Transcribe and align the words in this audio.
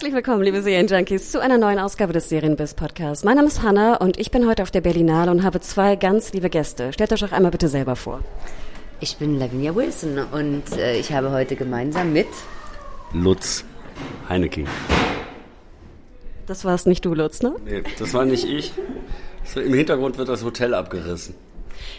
Herzlich 0.00 0.14
willkommen, 0.14 0.42
liebe 0.42 0.62
Serienjunkies, 0.62 1.30
zu 1.30 1.42
einer 1.42 1.58
neuen 1.58 1.78
Ausgabe 1.78 2.14
des 2.14 2.30
Serienbiz 2.30 2.72
Podcasts. 2.72 3.22
Mein 3.22 3.36
Name 3.36 3.48
ist 3.48 3.60
Hanna 3.60 3.96
und 3.96 4.18
ich 4.18 4.30
bin 4.30 4.48
heute 4.48 4.62
auf 4.62 4.70
der 4.70 4.80
Berlinale 4.80 5.30
und 5.30 5.42
habe 5.42 5.60
zwei 5.60 5.94
ganz 5.94 6.32
liebe 6.32 6.48
Gäste. 6.48 6.94
Stellt 6.94 7.12
euch 7.12 7.22
auch 7.22 7.32
einmal 7.32 7.50
bitte 7.50 7.68
selber 7.68 7.96
vor. 7.96 8.22
Ich 9.00 9.18
bin 9.18 9.38
Lavinia 9.38 9.74
Wilson 9.74 10.18
und 10.32 10.62
äh, 10.78 10.98
ich 10.98 11.12
habe 11.12 11.30
heute 11.32 11.54
gemeinsam 11.54 12.14
mit 12.14 12.28
Lutz 13.12 13.62
Heineking. 14.26 14.66
Das 16.46 16.64
war's 16.64 16.86
nicht 16.86 17.04
du, 17.04 17.12
Lutz, 17.12 17.42
ne? 17.42 17.56
Nee, 17.66 17.82
das 17.98 18.14
war 18.14 18.24
nicht 18.24 18.48
ich. 18.48 18.72
So, 19.44 19.60
Im 19.60 19.74
Hintergrund 19.74 20.16
wird 20.16 20.30
das 20.30 20.42
Hotel 20.42 20.72
abgerissen. 20.72 21.34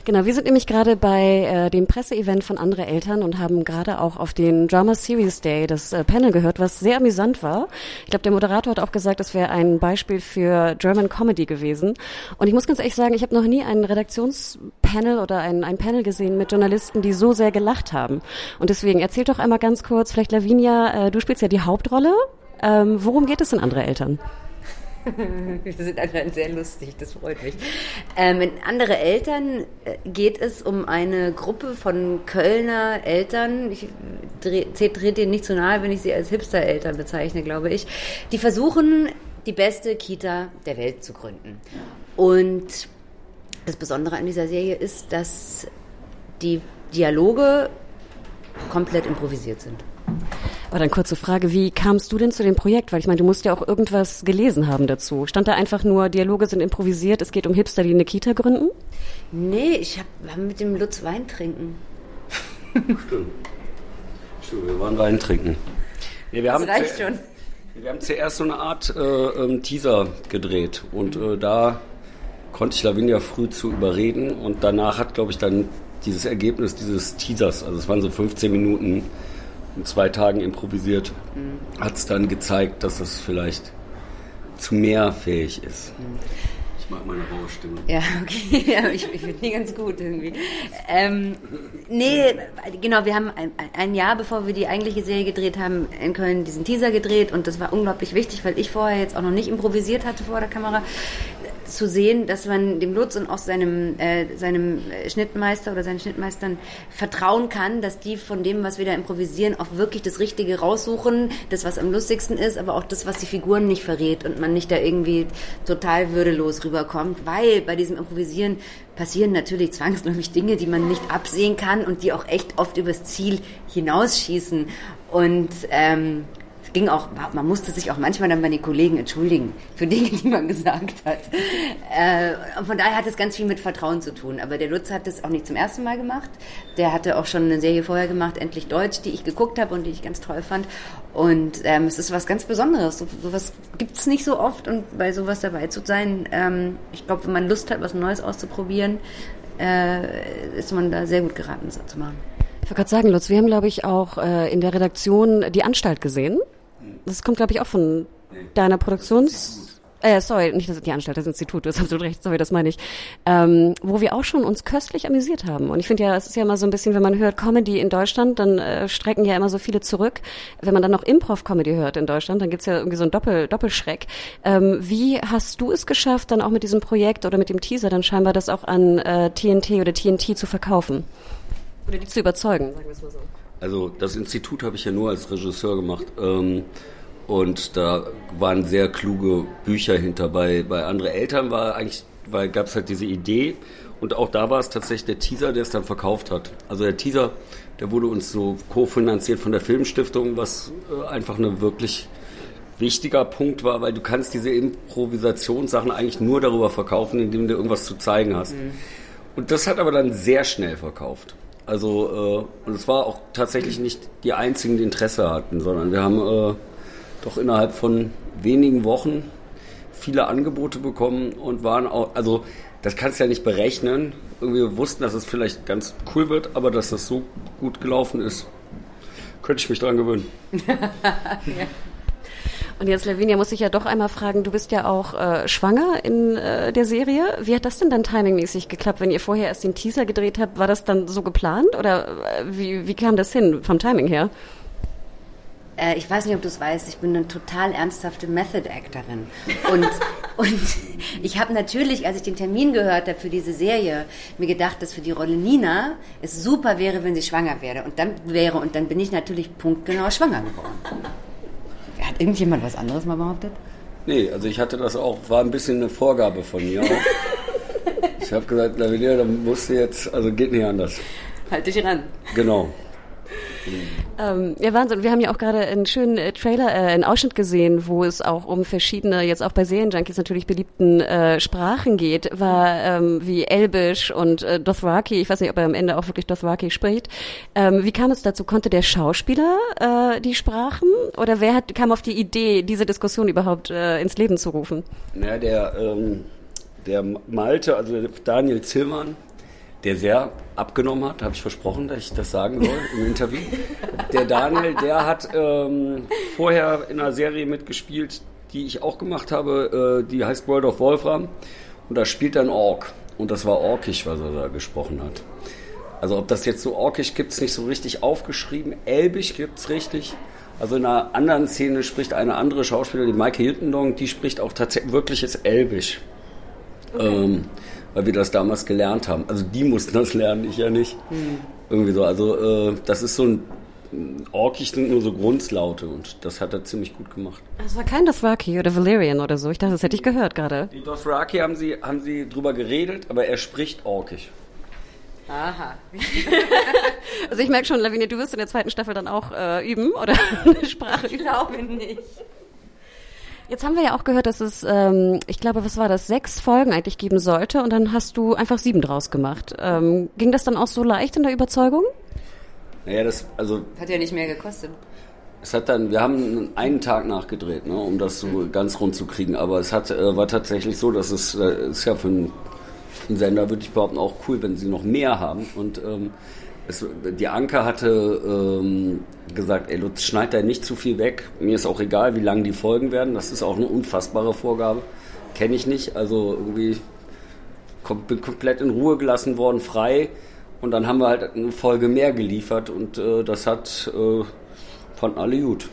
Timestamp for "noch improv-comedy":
170.89-171.75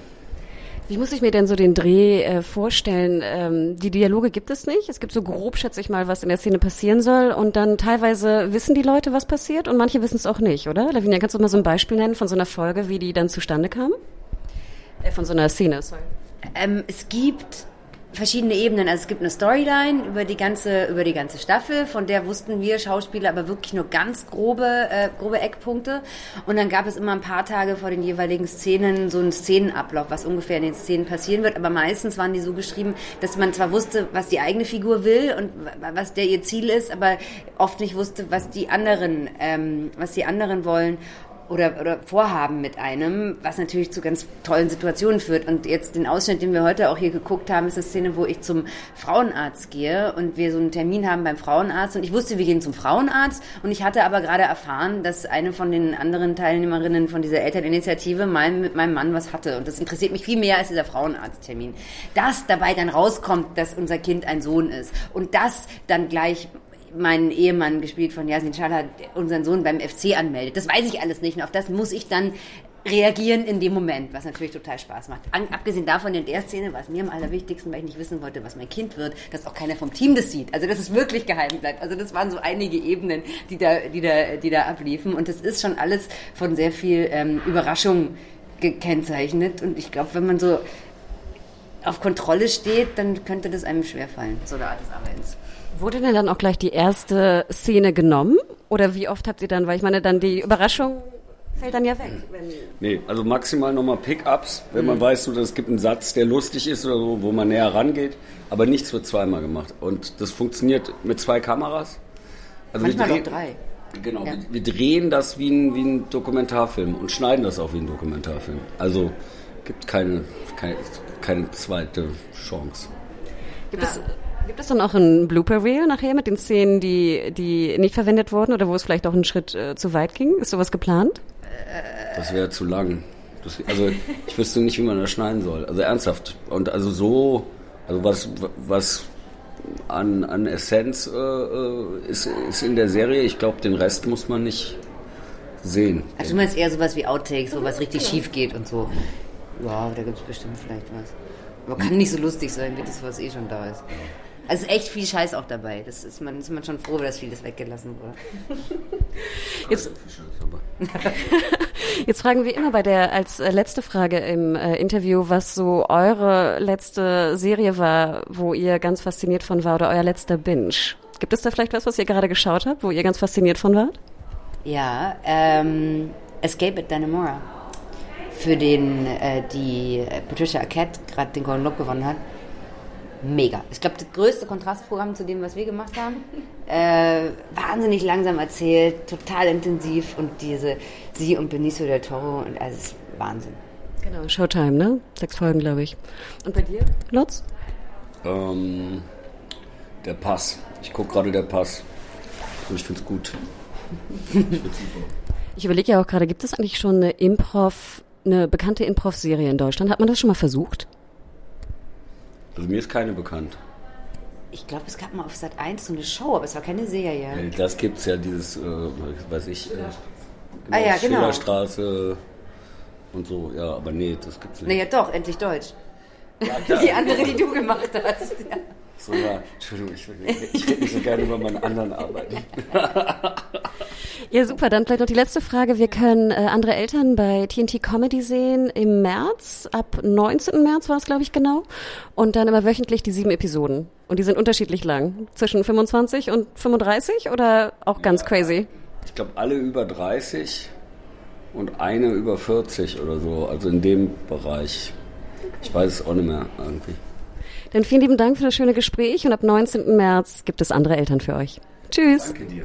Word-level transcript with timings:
Wie 0.89 0.97
muss 0.97 1.13
ich 1.13 1.21
mir 1.21 1.31
denn 1.31 1.47
so 1.47 1.55
den 1.55 1.75
Dreh 1.75 2.23
äh, 2.23 2.41
vorstellen? 2.41 3.21
Ähm, 3.23 3.79
die 3.79 3.91
Dialoge 3.91 4.31
gibt 4.31 4.49
es 4.49 4.67
nicht. 4.67 4.89
Es 4.89 5.01
gibt 5.01 5.13
so 5.13 5.21
grob, 5.21 5.59
schätze 5.59 5.83
ich 5.83 5.91
mal, 5.91 6.09
was 6.09 6.23
in 6.23 6.31
der 6.31 6.39
Szene 6.39 6.59
passieren 6.59 7.03
soll. 7.03 7.31
Und 7.31 7.57
dann 7.57 7.77
teilweise 7.77 8.55
wissen 8.55 8.75
die 8.75 8.81
Leute, 8.81 9.13
was 9.13 9.27
passiert 9.27 9.69
und 9.69 9.77
manche 9.77 10.01
wissen 10.01 10.17
es 10.17 10.25
auch 10.25 10.39
nicht, 10.39 10.67
oder? 10.67 10.91
Lavinia, 10.91 11.19
kannst 11.19 11.35
du 11.35 11.39
mal 11.39 11.49
so 11.49 11.59
ein 11.59 11.63
Beispiel 11.63 11.99
nennen 11.99 12.15
von 12.15 12.27
so 12.27 12.35
einer 12.35 12.47
Folge, 12.47 12.89
wie 12.89 12.99
die 12.99 13.13
dann 13.13 13.29
zustande 13.29 13.69
kam? 13.69 13.93
Äh, 15.03 15.11
von 15.11 15.27
so 15.27 15.35
einer 15.35 15.51
Szene, 15.51 15.83
sorry. 15.83 16.01
Ähm, 16.55 16.85
es 16.87 17.11
gibt 17.11 17.67
verschiedene 18.13 18.55
Ebenen. 18.55 18.89
Also 18.89 19.03
es 19.03 19.07
gibt 19.07 19.21
eine 19.21 19.31
Storyline 19.31 20.07
über 20.07 20.25
die 20.25 20.37
ganze 20.37 20.87
über 20.87 21.05
die 21.05 21.13
ganze 21.13 21.39
Staffel, 21.39 21.87
von 21.87 22.07
der 22.07 22.27
wussten 22.27 22.61
wir 22.61 22.79
Schauspieler 22.79 23.29
aber 23.29 23.49
wirklich 23.49 23.75
nur 23.75 23.85
ganz 23.85 24.27
grobe 24.27 24.89
äh, 24.91 25.09
grobe 25.19 25.41
Eckpunkte. 25.41 26.03
Und 26.47 26.57
dann 26.57 26.69
gab 26.69 26.87
es 26.87 26.97
immer 26.97 27.13
ein 27.13 27.21
paar 27.21 27.45
Tage 27.45 27.77
vor 27.77 27.91
den 27.91 28.03
jeweiligen 28.03 28.47
Szenen 28.47 29.11
so 29.11 29.19
einen 29.19 29.33
Szenenablauf, 29.33 30.07
was 30.11 30.25
ungefähr 30.25 30.57
in 30.57 30.65
den 30.65 30.75
Szenen 30.75 31.05
passieren 31.05 31.43
wird. 31.43 31.57
Aber 31.57 31.71
meistens 31.71 32.17
waren 32.19 32.33
die 32.33 32.41
so 32.41 32.55
geschrieben, 32.55 32.95
dass 33.21 33.37
man 33.37 33.53
zwar 33.53 33.73
wusste, 33.73 34.09
was 34.13 34.29
die 34.29 34.41
eigene 34.41 34.65
Figur 34.65 35.05
will 35.05 35.35
und 35.37 35.51
was 35.95 36.15
der 36.15 36.25
ihr 36.25 36.43
Ziel 36.43 36.71
ist, 36.71 36.91
aber 36.91 37.19
oft 37.59 37.81
nicht 37.81 37.95
wusste, 37.95 38.31
was 38.31 38.51
die 38.51 38.69
anderen 38.69 39.29
ähm, 39.39 39.91
was 39.97 40.13
die 40.13 40.25
anderen 40.25 40.65
wollen 40.65 40.99
oder, 41.49 41.81
oder 41.81 41.99
vorhaben 42.05 42.61
mit 42.61 42.79
einem, 42.79 43.37
was 43.43 43.59
natürlich 43.59 43.91
zu 43.91 44.01
ganz 44.01 44.27
tollen 44.43 44.69
Situationen 44.71 45.21
führt. 45.21 45.47
Und 45.47 45.67
jetzt 45.67 45.95
den 45.95 46.07
Ausschnitt, 46.07 46.43
den 46.43 46.53
wir 46.53 46.63
heute 46.63 46.91
auch 46.91 46.99
hier 46.99 47.11
geguckt 47.11 47.51
haben, 47.51 47.67
ist 47.67 47.77
eine 47.77 47.83
Szene, 47.83 48.17
wo 48.17 48.27
ich 48.27 48.41
zum 48.41 48.67
Frauenarzt 48.95 49.71
gehe 49.71 50.13
und 50.15 50.37
wir 50.37 50.53
so 50.53 50.59
einen 50.59 50.73
Termin 50.73 51.11
haben 51.11 51.25
beim 51.25 51.37
Frauenarzt 51.37 51.97
und 51.97 52.03
ich 52.03 52.13
wusste, 52.13 52.39
wir 52.39 52.45
gehen 52.45 52.61
zum 52.61 52.73
Frauenarzt 52.75 53.43
und 53.63 53.71
ich 53.71 53.83
hatte 53.83 54.05
aber 54.05 54.21
gerade 54.21 54.43
erfahren, 54.43 55.03
dass 55.03 55.27
eine 55.27 55.53
von 55.53 55.71
den 55.71 55.95
anderen 55.95 56.37
Teilnehmerinnen 56.37 57.09
von 57.09 57.23
dieser 57.23 57.41
Elterninitiative 57.41 58.27
mal 58.27 58.51
mit 58.51 58.77
meinem 58.77 58.95
Mann 58.95 59.15
was 59.15 59.33
hatte 59.33 59.59
und 59.59 59.69
das 59.69 59.79
interessiert 59.79 60.13
mich 60.13 60.25
viel 60.25 60.39
mehr 60.39 60.59
als 60.59 60.69
dieser 60.69 60.85
Frauenarzttermin. 60.85 61.75
Dass 62.15 62.47
dabei 62.47 62.75
dann 62.75 62.89
rauskommt, 62.89 63.57
dass 63.57 63.75
unser 63.75 63.99
Kind 63.99 64.27
ein 64.27 64.43
Sohn 64.43 64.71
ist 64.71 64.93
und 65.13 65.35
das 65.35 65.67
dann 65.87 66.09
gleich 66.09 66.49
meinen 66.97 67.31
Ehemann 67.31 67.81
gespielt 67.81 68.13
von 68.13 68.29
Yasin 68.29 68.55
Schala 68.55 68.85
unseren 69.15 69.45
Sohn 69.45 69.63
beim 69.63 69.81
FC 69.81 70.17
anmeldet. 70.19 70.57
Das 70.57 70.69
weiß 70.69 70.87
ich 70.87 71.01
alles 71.01 71.21
nicht 71.23 71.37
und 71.37 71.43
auf 71.43 71.51
das 71.51 71.69
muss 71.69 71.93
ich 71.93 72.09
dann 72.09 72.33
reagieren 72.87 73.45
in 73.45 73.61
dem 73.61 73.75
Moment, 73.75 74.13
was 74.13 74.25
natürlich 74.25 74.53
total 74.53 74.79
Spaß 74.79 75.09
macht. 75.09 75.23
An, 75.33 75.49
abgesehen 75.51 75.87
davon 75.87 76.15
in 76.15 76.25
der 76.25 76.43
Szene 76.43 76.73
war 76.73 76.81
es 76.81 76.89
mir 76.89 77.03
am 77.03 77.11
allerwichtigsten, 77.11 77.73
weil 77.73 77.81
ich 77.81 77.87
nicht 77.87 77.99
wissen 77.99 78.23
wollte, 78.23 78.43
was 78.45 78.57
mein 78.57 78.69
Kind 78.69 78.97
wird, 78.97 79.15
dass 79.31 79.47
auch 79.47 79.55
keiner 79.55 79.77
vom 79.77 79.93
Team 79.93 80.15
das 80.15 80.33
sieht. 80.33 80.55
Also 80.55 80.67
dass 80.67 80.79
es 80.79 80.95
wirklich 80.95 81.27
geheim 81.27 81.51
bleibt. 81.61 81.83
Also 81.83 81.97
das 81.97 82.15
waren 82.15 82.31
so 82.31 82.39
einige 82.39 82.77
Ebenen, 82.77 83.23
die 83.51 83.59
da, 83.59 83.81
die 83.81 84.01
da, 84.01 84.37
die 84.37 84.51
da 84.51 84.63
abliefen 84.63 85.15
und 85.15 85.29
das 85.29 85.41
ist 85.41 85.61
schon 85.61 85.79
alles 85.79 86.09
von 86.35 86.57
sehr 86.57 86.73
viel 86.73 87.09
ähm, 87.11 87.41
Überraschung 87.47 88.17
gekennzeichnet 88.61 89.63
und 89.63 89.79
ich 89.79 89.93
glaube, 89.93 90.11
wenn 90.15 90.27
man 90.27 90.39
so 90.39 90.59
auf 91.85 92.01
Kontrolle 92.01 92.49
steht, 92.49 92.97
dann 92.97 93.25
könnte 93.25 93.51
das 93.51 93.65
einem 93.65 93.83
schwerfallen, 93.83 94.39
so 94.45 94.57
der 94.57 94.71
Art 94.71 94.81
des 94.81 94.91
Arbeitens. 94.91 95.37
Wurde 95.79 96.01
denn 96.01 96.15
dann 96.15 96.29
auch 96.29 96.39
gleich 96.39 96.59
die 96.59 96.71
erste 96.71 97.47
Szene 97.53 97.93
genommen? 97.93 98.39
Oder 98.69 98.95
wie 98.95 99.09
oft 99.09 99.29
habt 99.29 99.43
ihr 99.43 99.49
dann, 99.49 99.67
weil 99.67 99.77
ich 99.77 99.83
meine, 99.83 100.03
dann 100.03 100.21
die 100.21 100.41
Überraschung 100.41 101.03
fällt 101.59 101.75
dann 101.75 101.85
ja 101.85 101.99
weg. 101.99 102.13
nee, 102.81 103.01
also 103.07 103.25
maximal 103.25 103.73
nochmal 103.73 103.97
Pickups, 103.97 104.63
wenn 104.73 104.83
mhm. 104.83 104.87
man 104.89 105.01
weiß, 105.01 105.25
so, 105.25 105.33
dass 105.33 105.45
es 105.45 105.55
gibt 105.55 105.69
einen 105.69 105.79
Satz, 105.79 106.15
der 106.15 106.25
lustig 106.25 106.69
ist 106.69 106.87
oder 106.87 106.97
so, 106.97 107.19
wo 107.21 107.33
man 107.33 107.49
näher 107.49 107.75
rangeht. 107.75 108.17
Aber 108.51 108.65
nichts 108.67 108.93
wird 108.93 109.07
zweimal 109.07 109.41
gemacht. 109.41 109.75
Und 109.81 110.21
das 110.21 110.31
funktioniert 110.31 110.93
mit 111.05 111.21
zwei 111.21 111.41
Kameras. 111.41 111.99
Also 112.73 112.87
Manchmal 112.87 113.13
auch 113.13 113.23
drei. 113.23 113.57
Genau, 114.03 114.25
ja. 114.25 114.33
wir, 114.33 114.39
wir, 114.51 114.63
drehen 114.63 115.11
das 115.11 115.39
wie 115.39 115.51
ein, 115.51 115.75
wie 115.75 115.83
ein 115.83 116.11
Dokumentarfilm 116.11 116.95
und 116.95 117.11
schneiden 117.11 117.45
das 117.45 117.59
auch 117.59 117.73
wie 117.73 117.79
ein 117.79 117.87
Dokumentarfilm. 117.87 118.59
Also 118.79 119.11
gibt 119.69 119.87
keine, 119.87 120.25
keine, 120.57 120.77
keine 121.21 121.51
zweite 121.51 122.09
Chance. 122.35 122.89
Gibt 123.71 123.83
ja. 123.83 123.89
es 123.89 124.01
Gibt 124.47 124.61
es 124.61 124.69
dann 124.69 124.81
auch 124.81 124.95
ein 124.95 125.29
Blooper 125.29 125.63
Reel 125.63 125.87
nachher 125.87 126.15
mit 126.15 126.27
den 126.27 126.39
Szenen, 126.39 126.81
die, 126.81 127.35
die 127.37 127.77
nicht 127.77 127.95
verwendet 127.95 128.33
wurden 128.33 128.55
oder 128.55 128.67
wo 128.67 128.75
es 128.75 128.83
vielleicht 128.83 129.07
auch 129.07 129.13
einen 129.13 129.25
Schritt 129.25 129.55
äh, 129.55 129.75
zu 129.75 129.93
weit 129.93 130.15
ging? 130.15 130.39
Ist 130.39 130.49
sowas 130.49 130.73
geplant? 130.73 131.21
Das 132.17 132.33
wäre 132.33 132.49
zu 132.49 132.65
lang. 132.65 133.05
Das, 133.45 133.59
also 133.67 133.91
ich 134.27 134.39
wüsste 134.39 134.61
nicht, 134.61 134.79
wie 134.79 134.85
man 134.85 134.99
das 134.99 135.11
schneiden 135.11 135.43
soll. 135.43 135.67
Also 135.67 135.83
ernsthaft. 135.83 136.35
Und 136.49 136.71
also 136.71 136.91
so, 136.91 137.47
also 137.89 138.05
was, 138.05 138.31
was 138.57 139.05
an, 139.89 140.25
an 140.25 140.47
Essenz 140.47 141.07
äh, 141.07 141.19
äh 141.19 142.09
ist, 142.09 142.27
ist 142.49 142.63
in 142.63 142.75
der 142.75 142.89
Serie. 142.89 143.21
Ich 143.21 143.39
glaube, 143.39 143.61
den 143.61 143.75
Rest 143.75 144.07
muss 144.07 144.31
man 144.31 144.45
nicht 144.45 144.79
sehen. 145.63 146.05
Also 146.17 146.31
du 146.31 146.37
meinst 146.37 146.57
eher 146.57 146.71
sowas 146.71 146.97
wie 146.97 147.05
Outtakes, 147.05 147.55
wo 147.55 147.63
was 147.63 147.81
richtig 147.81 148.07
schief 148.07 148.33
geht 148.33 148.55
und 148.55 148.67
so. 148.67 148.89
Ja, 149.65 149.91
da 149.95 150.03
gibt 150.03 150.19
es 150.19 150.25
bestimmt 150.25 150.57
vielleicht 150.57 150.87
was. 150.95 151.13
Aber 151.67 151.77
kann 151.77 151.97
nicht 151.97 152.11
so 152.11 152.19
lustig 152.19 152.53
sein, 152.53 152.77
wie 152.77 152.83
das, 152.83 153.03
was 153.03 153.19
eh 153.19 153.31
schon 153.31 153.49
da 153.49 153.67
ist. 153.67 153.85
Also 154.49 154.65
ist 154.65 154.73
echt 154.73 154.89
viel 154.89 155.05
Scheiß 155.05 155.35
auch 155.35 155.45
dabei. 155.45 155.83
Das 155.85 156.05
ist 156.05 156.23
man, 156.23 156.39
ist 156.39 156.49
man 156.51 156.65
schon 156.65 156.79
froh, 156.79 156.97
dass 156.97 157.19
vieles 157.19 157.45
weggelassen 157.45 157.95
wurde. 158.01 158.15
Jetzt, 159.71 159.91
Jetzt 162.07 162.23
fragen 162.23 162.45
wir 162.45 162.57
immer 162.57 162.71
bei 162.71 162.83
der 162.83 163.13
als 163.13 163.41
äh, 163.41 163.51
letzte 163.51 163.83
Frage 163.83 164.19
im 164.19 164.57
äh, 164.57 164.77
Interview, 164.77 165.25
was 165.29 165.55
so 165.55 165.85
eure 165.89 166.59
letzte 166.61 167.37
Serie 167.37 167.77
war, 167.77 168.23
wo 168.29 168.55
ihr 168.55 168.79
ganz 168.79 169.03
fasziniert 169.03 169.43
von 169.43 169.65
war 169.65 169.75
oder 169.75 169.91
euer 169.91 170.03
letzter 170.03 170.39
Binge. 170.39 170.75
Gibt 171.19 171.35
es 171.35 171.43
da 171.43 171.51
vielleicht 171.51 171.75
was, 171.75 171.85
was 171.85 171.99
ihr 171.99 172.07
gerade 172.07 172.29
geschaut 172.29 172.65
habt, 172.65 172.83
wo 172.83 172.91
ihr 172.91 173.03
ganz 173.03 173.19
fasziniert 173.19 173.59
von 173.59 173.75
wart? 173.75 174.01
Ja, 174.65 175.17
ähm, 175.25 176.11
Escape 176.41 176.81
at 176.81 176.91
Dannemora. 176.91 177.39
Für 178.39 178.57
den 178.57 179.07
äh, 179.07 179.43
die 179.53 180.05
Patricia 180.29 180.61
Arquette 180.61 181.01
gerade 181.13 181.33
den 181.33 181.45
Golden 181.45 181.63
Globe 181.63 181.77
gewonnen 181.77 182.05
hat 182.05 182.17
mega. 183.23 183.65
Ich 183.71 183.81
glaube, 183.81 183.97
das 183.99 184.07
größte 184.13 184.47
Kontrastprogramm 184.47 185.15
zu 185.15 185.25
dem, 185.25 185.43
was 185.43 185.57
wir 185.57 185.65
gemacht 185.65 185.97
haben. 185.97 186.17
Äh, 186.71 187.31
wahnsinnig 187.55 188.03
langsam 188.03 188.39
erzählt, 188.39 189.07
total 189.07 189.47
intensiv 189.47 190.19
und 190.19 190.31
diese, 190.43 190.77
sie 191.15 191.35
und 191.35 191.49
Benicio 191.49 191.87
del 191.87 192.03
Toro 192.03 192.41
und 192.41 192.61
also 192.61 192.77
es 192.77 192.85
ist 192.89 192.95
Wahnsinn. 193.17 193.55
Genau, 194.03 194.29
Showtime, 194.29 194.73
ne? 194.73 195.01
Sechs 195.19 195.39
Folgen, 195.39 195.61
glaube 195.61 195.83
ich. 195.83 195.97
Und 196.45 196.55
bei 196.55 196.61
dir, 196.61 196.81
Lutz? 197.11 197.43
Ähm, 198.23 199.01
der 200.05 200.13
Pass. 200.13 200.59
Ich 200.83 200.93
gucke 200.93 201.11
gerade 201.11 201.33
der 201.33 201.45
Pass. 201.45 201.83
Und 202.69 202.77
ich 202.77 202.85
finde 202.85 203.01
es 203.01 203.07
gut. 203.07 203.33
ich 204.35 204.45
Ich 205.57 205.65
überlege 205.65 205.93
ja 205.93 206.03
auch 206.03 206.07
gerade, 206.07 206.27
gibt 206.27 206.45
es 206.45 206.53
eigentlich 206.53 206.77
schon 206.77 206.97
eine 206.97 207.13
Improv, 207.13 208.05
eine 208.25 208.49
bekannte 208.49 208.85
Improv-Serie 208.85 209.51
in 209.51 209.59
Deutschland? 209.59 209.91
Hat 209.91 209.99
man 209.99 210.09
das 210.09 210.19
schon 210.19 210.29
mal 210.29 210.35
versucht? 210.35 210.87
Also 212.57 212.69
mir 212.69 212.79
ist 212.79 212.89
keine 212.89 213.13
bekannt. 213.13 213.57
Ich 214.51 214.67
glaube, 214.67 214.85
es 214.87 214.97
gab 214.97 215.15
mal 215.15 215.25
auf 215.25 215.37
Sat 215.37 215.53
1 215.59 215.87
so 215.87 215.93
eine 215.93 216.03
Show, 216.03 216.37
aber 216.37 216.45
es 216.45 216.55
war 216.55 216.63
keine 216.63 216.87
Serie. 216.87 217.21
Ja, 217.21 217.51
das 217.57 217.77
gibt 217.77 217.99
es 217.99 218.07
ja, 218.07 218.17
dieses, 218.17 218.57
äh, 218.57 218.61
weiß 219.31 219.47
ich, 219.49 219.71
äh, 219.71 219.77
genau, 219.77 219.89
ah, 220.71 220.79
ja, 220.79 220.97
genau. 220.97 221.19
Schillerstraße 221.19 222.17
und 223.13 223.27
so, 223.27 223.53
ja, 223.55 223.75
aber 223.75 223.93
nee, 223.93 224.17
das 224.25 224.41
gibt's 224.41 224.63
nicht. 224.63 224.69
Naja, 224.69 224.87
doch, 224.87 225.13
endlich 225.13 225.37
Deutsch. 225.37 225.75
Ja, 226.41 226.79
die 226.83 226.91
andere, 226.91 227.25
die 227.25 227.37
du 227.37 227.53
gemacht 227.53 227.91
hast. 227.95 228.37
Ja. 228.51 228.57
So, 228.97 229.15
ja, 229.15 229.43
Entschuldigung, 229.55 229.95
ich, 229.95 230.09
ich 230.53 230.69
rede 230.69 230.81
nicht 230.81 230.93
so 230.93 231.01
gerne 231.01 231.23
über 231.23 231.39
meine 231.39 231.63
anderen 231.63 231.93
Arbeiten. 231.93 232.39
Ja, 234.31 234.45
super. 234.45 234.69
Dann 234.69 234.85
vielleicht 234.85 235.01
noch 235.01 235.07
die 235.07 235.15
letzte 235.15 235.41
Frage. 235.41 235.79
Wir 235.79 235.89
können 235.89 236.31
äh, 236.31 236.35
andere 236.35 236.75
Eltern 236.75 237.17
bei 237.17 237.47
TNT 237.47 237.83
Comedy 237.83 238.21
sehen 238.21 238.69
im 238.69 239.01
März. 239.01 239.69
Ab 239.73 240.01
19. 240.03 240.63
März 240.63 240.89
war 240.89 240.99
es, 240.99 241.07
glaube 241.07 241.23
ich, 241.23 241.33
genau. 241.33 241.63
Und 242.15 242.37
dann 242.37 242.47
immer 242.47 242.65
wöchentlich 242.65 243.03
die 243.03 243.11
sieben 243.11 243.31
Episoden. 243.31 243.89
Und 244.07 244.19
die 244.19 244.23
sind 244.23 244.37
unterschiedlich 244.37 244.85
lang. 244.85 245.29
Zwischen 245.35 245.65
25 245.65 246.31
und 246.31 246.47
35 246.55 247.31
oder 247.31 247.73
auch 247.85 248.03
ganz 248.03 248.21
ja, 248.23 248.29
crazy? 248.29 248.67
Ich 249.07 249.15
glaube, 249.15 249.31
alle 249.35 249.55
über 249.55 249.87
30 249.87 250.69
und 251.55 251.81
eine 251.81 252.11
über 252.11 252.37
40 252.37 253.01
oder 253.01 253.21
so. 253.21 253.47
Also 253.47 253.71
in 253.71 253.81
dem 253.81 254.11
Bereich. 254.29 254.93
Ich 255.63 255.73
weiß 255.73 256.01
es 256.01 256.07
auch 256.07 256.15
nicht 256.15 256.27
mehr 256.27 256.47
irgendwie. 256.59 256.95
Dann 257.73 257.85
vielen 257.85 258.03
lieben 258.03 258.17
Dank 258.17 258.37
für 258.37 258.45
das 258.45 258.55
schöne 258.55 258.75
Gespräch 258.75 259.27
und 259.27 259.33
ab 259.33 259.43
19. 259.43 259.97
März 259.97 260.45
gibt 260.45 260.61
es 260.61 260.71
andere 260.71 260.97
Eltern 260.97 261.21
für 261.21 261.35
euch. 261.35 261.61
Tschüss. 261.91 262.35
Danke 262.35 262.45
dir. 262.45 262.65